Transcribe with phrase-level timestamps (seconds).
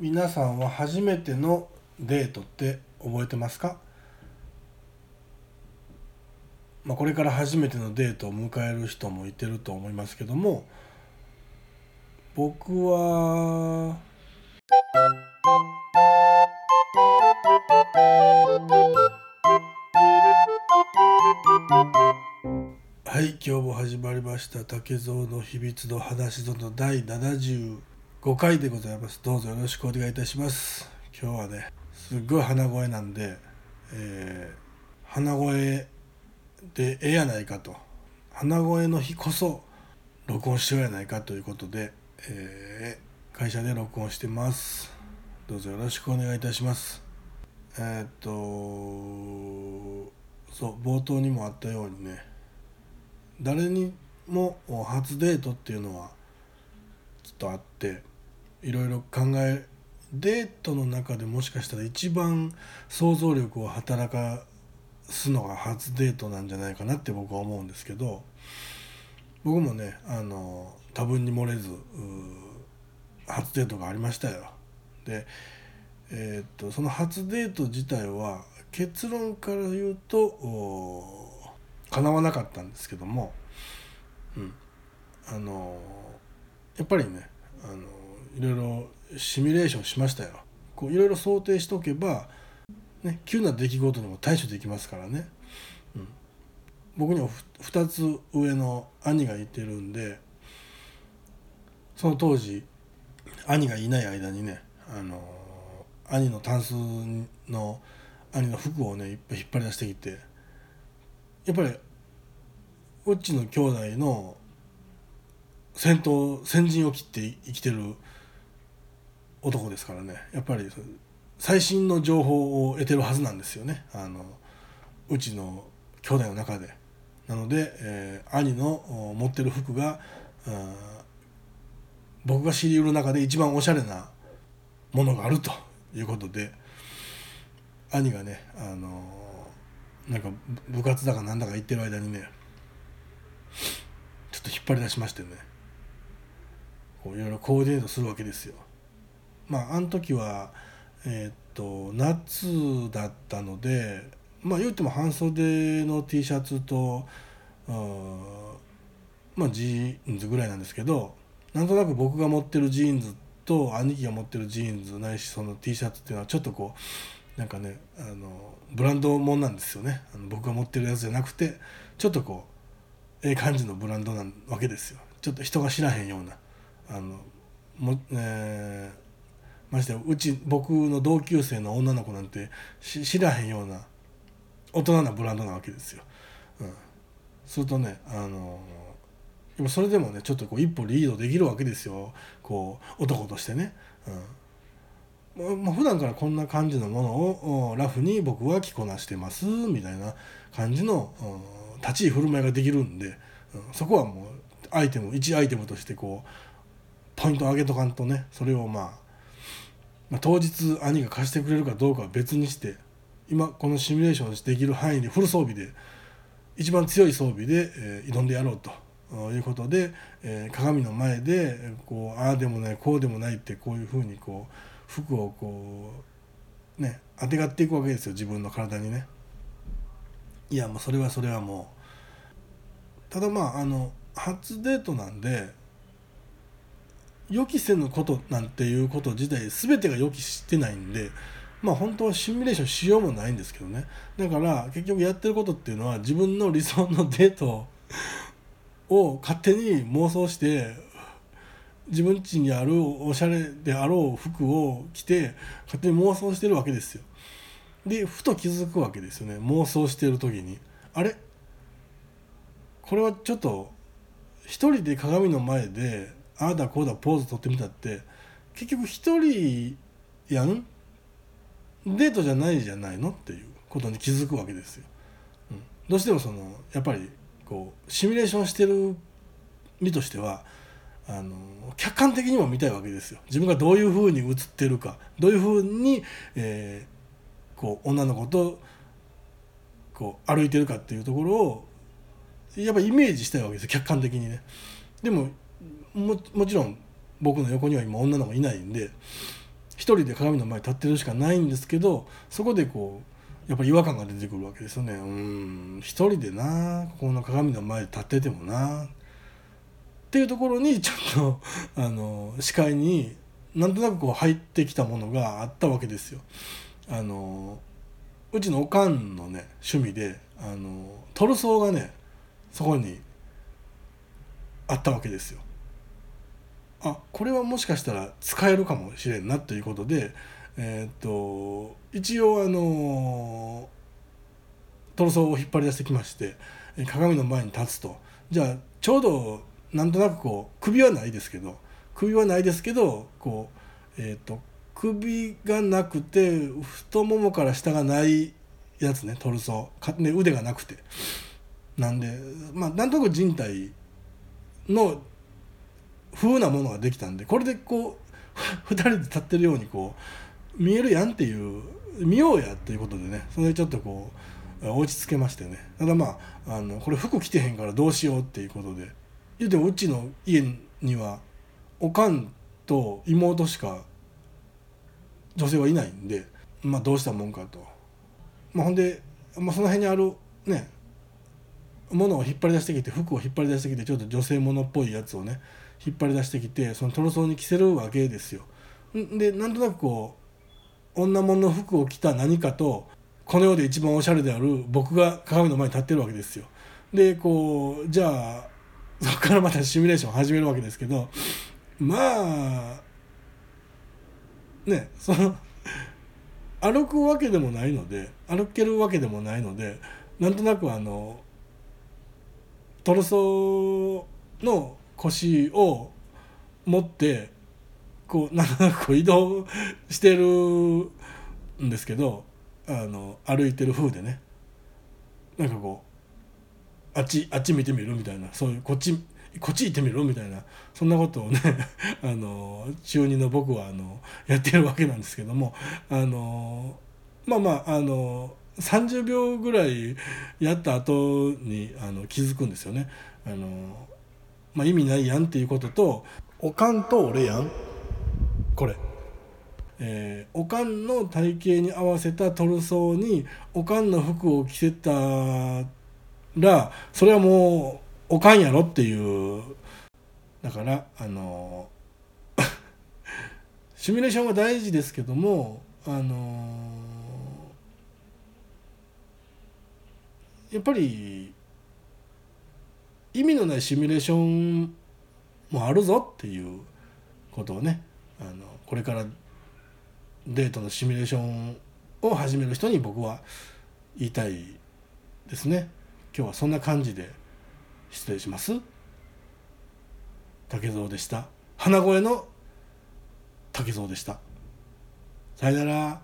[0.00, 1.68] 皆さんは初めての
[1.98, 3.76] デートって覚えてますか、
[6.84, 10.64] まあ、これから初めてのデートを迎える人もいてると思いますけども
[12.34, 13.96] 僕は
[23.04, 24.64] はい今日も始まりました。
[24.64, 27.04] 竹蔵の秘密の話ぞの第
[28.22, 29.18] 5回でございます。
[29.22, 30.90] どうぞよろしくお願いいたします。
[31.18, 33.38] 今日はねすっごい鼻声なんで、
[33.94, 35.86] えー、鼻声
[36.74, 37.74] でええやないかと。
[38.34, 39.62] 鼻声の日こそ
[40.26, 41.94] 録音しようやないかということで、
[42.28, 44.92] えー、会社で録音してます。
[45.48, 47.02] どうぞよろしくお願いいたします。
[47.78, 48.30] えー、っと
[50.52, 52.22] そう冒頭にもあったようにね
[53.40, 53.94] 誰に
[54.28, 56.10] も初デートっていうのは
[57.22, 58.09] きっとあって
[58.62, 59.64] いろいろ考え
[60.12, 62.52] デートの中でもしかしたら一番
[62.88, 64.42] 想像力を働か
[65.04, 68.22] すのが初デートなんじゃないかなって僕は思うんですけど
[69.44, 71.70] 僕もねあの多分に漏れず
[73.26, 74.50] 初デートがありましたよ。
[75.04, 75.26] で、
[76.10, 80.38] えー、っとその初デート自体は結論から言うと
[81.90, 83.32] 叶わなかったんですけども、
[84.36, 84.52] うん、
[85.28, 85.80] あの
[86.76, 87.28] やっぱりね
[87.64, 87.99] あの
[88.36, 90.30] いろいろシミュレーションしましたよ。
[90.76, 92.28] こういろいろ想定しとけば、
[93.02, 95.28] ね、急な出来事にも対処できますからね。
[95.96, 96.08] うん、
[96.96, 97.28] 僕には
[97.60, 100.18] 2つ上の兄がいてるんで
[101.96, 102.62] その当時
[103.46, 105.22] 兄がいない間にねあの
[106.08, 106.72] 兄のタンス
[107.48, 107.80] の
[108.32, 110.18] 兄の服をねいっぱい引っ張り出してきて
[111.44, 111.74] やっぱり
[113.06, 114.36] うちの兄弟の
[115.74, 117.94] 先頭先陣を切って生きてる
[119.42, 120.70] 男ですからねやっぱり
[121.38, 124.24] 最新の情報を得てるはずなんですよねあの
[125.08, 125.64] うちの
[126.02, 126.80] 兄弟の中で。
[127.30, 130.00] なので、えー、兄の持ってる服が
[132.24, 134.10] 僕が知りうる中で一番おしゃれな
[134.92, 135.52] ものがあると
[135.94, 136.50] いうことで
[137.92, 139.46] 兄がねあの
[140.08, 140.30] なんか
[140.68, 142.28] 部活だかなんだか言ってる間にね
[144.32, 145.28] ちょっと引っ張り出しましてね
[147.04, 148.54] こういろいろコーディネートするわけですよ。
[149.50, 150.50] まああの時は
[151.04, 154.00] えー、っと夏だったので
[154.42, 157.06] まあ言っても半袖の T シャツと
[159.36, 161.14] まあジーンズぐらいなんですけど
[161.52, 166.74] なんとなく僕が持ってるジーンズと兄貴が持ってるジーンズないしその T シャツっていうのはちょっとこ
[167.36, 170.02] うなんかねあのブランドもんなんですよね。
[170.14, 171.58] あの僕が持ってるやつじゃなくて
[171.98, 172.46] ちょっとこ
[173.22, 175.00] うええ感じのブランドなわけですよ。
[175.20, 176.36] ちょっと人が知らへんような
[176.88, 177.18] あの
[177.78, 179.09] も、えー、
[179.70, 182.50] ましてうち僕の同級生の女の子なんて
[182.80, 183.86] 知らへんような
[184.72, 186.02] 大人なブランドなわけですよ。
[186.60, 186.72] うん、
[187.46, 188.60] するとねあの
[189.56, 193.74] でもそれでもねちょっとこう一歩リードできるわけですよこう男としてね。
[194.06, 194.22] うん
[195.36, 197.08] まあ、普段からこんな感じのもの
[197.70, 200.14] をラフに僕は着こなしてますみたいな
[200.54, 201.14] 感じの、
[201.80, 203.16] 立ち居振る舞いができるんで、
[203.54, 204.24] うん、そこはもう
[204.70, 206.28] アイテム1アイテムとしてこう
[207.16, 208.90] ポイントを上げとかんとねそれを、まあ、
[210.10, 212.76] まあ当日兄が貸してくれるかどうかは別にして
[213.30, 215.68] 今このシミュレーションできる範囲でフル装備で
[216.56, 218.70] 一番強い装備で、えー、挑んでやろうと。
[219.32, 224.54] いうことで、えー、鏡の前でこうああでもないこうでもないってこういうふうにこう
[224.86, 225.92] 服をこ
[226.78, 229.06] うねあてがっていくわけですよ自分の体にね。
[230.48, 231.72] いやもうそれはそれはも
[233.08, 235.50] うただまああの初デートなんで
[237.30, 241.10] 予期せぬことなんていうこと自体全てが予期してないんで
[241.62, 243.86] まあ本当はシミュレーションしようもないんですけどね。
[244.16, 247.66] だから結局やってることっていうのは自分の理想のデート
[248.88, 250.74] を勝手に妄想して
[251.88, 255.34] 自分家にあるおしゃれであろう服を着て
[255.66, 257.02] 勝手に妄想してるわけですよ。
[257.86, 259.34] でふと気づくわけですよね。
[259.36, 260.58] 妄想してる時に。
[260.94, 261.16] あれ？
[262.82, 263.70] これはちょっと
[264.46, 268.00] 一人で鏡の前でああだこうだポーズ取ってみたって
[268.54, 269.76] 結局一人
[270.28, 270.64] やん？
[271.86, 274.84] デートじゃないじゃないのっていうことに気づくわけですよ。
[275.52, 277.10] うん、どうしてもそのやっぱり
[277.46, 278.96] こうシミュレーションしてる
[279.80, 280.44] 身としては
[281.06, 281.34] あの
[281.76, 283.20] 客観的にも見たいわけですよ。
[283.26, 286.02] 自分がどういうふうに映ってるかどういうふうに、
[286.34, 288.60] えー、こう女の子と
[289.94, 291.68] こう歩いてるかっていうところを
[292.56, 294.42] やっぱイメージしたいわけですよ客観的にね。
[295.02, 295.28] でも
[295.94, 296.78] ももちろん
[297.20, 298.90] 僕の横には今女の子いないんで
[299.72, 303.02] 一人で鏡の前に立ってるしかないんですけどそこでこ
[303.48, 308.88] うやっぱり違和感が出てくるわけですよねうん一人でなこの鏡の前で立っててもなっ
[310.10, 311.40] ていうところにちょっ
[311.74, 313.16] とあの視界に
[313.54, 316.20] なんとなくこう入ってきたものがあったわけですよ。
[316.88, 317.58] あの
[318.32, 321.92] うちのおかんのね趣味であのトルソーがね
[322.52, 323.00] そこに
[324.68, 325.40] あったわけですよ。
[326.82, 330.12] あこれはもしかしたら使えるかもしれんなということで、
[330.56, 333.68] えー、っと一応あの
[334.96, 336.36] トルソーを引っ張り出してきまして
[336.86, 337.96] 鏡の前に立つと。
[338.30, 339.42] じゃあちょうど
[339.72, 341.58] なんとなくこう首はないですけど
[341.94, 343.48] 首はないですけどこ
[343.98, 344.40] うえっ、と
[344.74, 348.32] 首がなくて太ももから下がない
[348.78, 350.76] やつねトルソーで腕がなくて。
[351.80, 352.18] なんで
[352.52, 353.70] まあなんとなく人体
[354.68, 355.00] の
[356.14, 357.98] 風なものができたんでこれでこ
[358.68, 359.94] う 2人で立ってるようにこ
[360.58, 361.62] う見えるやんっていう
[361.98, 364.10] 見ようやっていうことでねそれでちょっとこ
[364.62, 365.58] う落ち着けましてね。
[365.78, 369.00] ただまああのこれ服着てへんからどうしようっていうことで。
[369.40, 370.44] 言うてもうちの家
[370.82, 371.18] には
[371.80, 372.30] おかん
[372.66, 373.82] と妹しか
[375.34, 376.26] 女性はいないんで
[376.62, 377.66] まあどうしたもんかと、
[378.52, 379.00] まあ、ほんで、
[379.38, 380.12] まあ、その辺にある
[380.44, 380.68] ね
[381.90, 385.40] ものを引っ張り出してきて服を引っ張り出してきてちょっと女性ものっぽいやつをね
[385.84, 388.42] 引っ張り出してきてそのトロソーに着せるわけですよ。
[388.94, 390.16] でなんとなくこ
[390.96, 392.88] う女物の服を着た何かと
[393.24, 396.46] この世で一番おしゃれである僕が鏡の前に立ってるわけですよ。
[396.92, 398.48] でこうじゃあ
[399.00, 401.08] そこからまたシミュレーション始めるわけですけど
[401.78, 401.96] ま
[402.74, 402.80] あ
[404.66, 405.36] ねその
[406.60, 409.78] 歩くわけでもないので歩けるわけでもないので
[410.18, 411.20] なんとなくあの
[412.84, 414.06] トルソ
[414.42, 415.90] の腰を
[416.66, 417.30] 持って
[418.06, 419.46] こうなんとなく移動
[419.88, 422.24] してるんですけど
[422.68, 424.20] あの歩いてる風でね
[425.38, 425.82] なんかこ
[426.94, 429.02] うあっちあっち見てみるみたいなそういうこっち
[429.38, 430.42] こっち行ってみろみたいな
[430.74, 431.40] そんなことをね
[432.02, 435.54] あの中2の僕はあのやってるわけなんですけども
[435.88, 436.78] あの
[437.24, 439.96] まあまああの30秒ぐらい
[440.40, 442.90] やった後にあの気づくんですよね。
[443.24, 443.88] あの
[444.54, 446.04] まあ、意味ないやんっていうことと
[446.40, 447.50] 「おかんと俺やん」
[448.56, 448.76] これ。
[449.82, 453.24] えー、おかんの体型に合わせたトルソーに
[453.54, 454.90] おかんの服を着せた
[456.36, 457.80] らそれはも
[458.10, 459.42] うおかんやろっていう
[460.42, 461.70] だからあの
[463.74, 466.68] シミュレーションは大事ですけどもあの
[470.52, 471.32] やっぱり
[473.12, 474.74] 意味のないシミュレーション
[475.50, 476.60] もあるぞっていう
[477.32, 477.82] ことをね
[478.20, 479.04] あのこれから
[480.26, 481.56] デートのシミュレーション
[482.02, 483.20] を始める人に僕は
[483.98, 484.44] 言いたい
[485.28, 485.68] ですね。
[486.16, 487.10] 今日はそんな感じで
[487.90, 488.52] 失礼します。
[490.48, 491.26] 竹蔵でした。
[491.56, 492.26] 花声の
[493.52, 494.18] 竹蔵でした。
[495.36, 496.00] さよなら。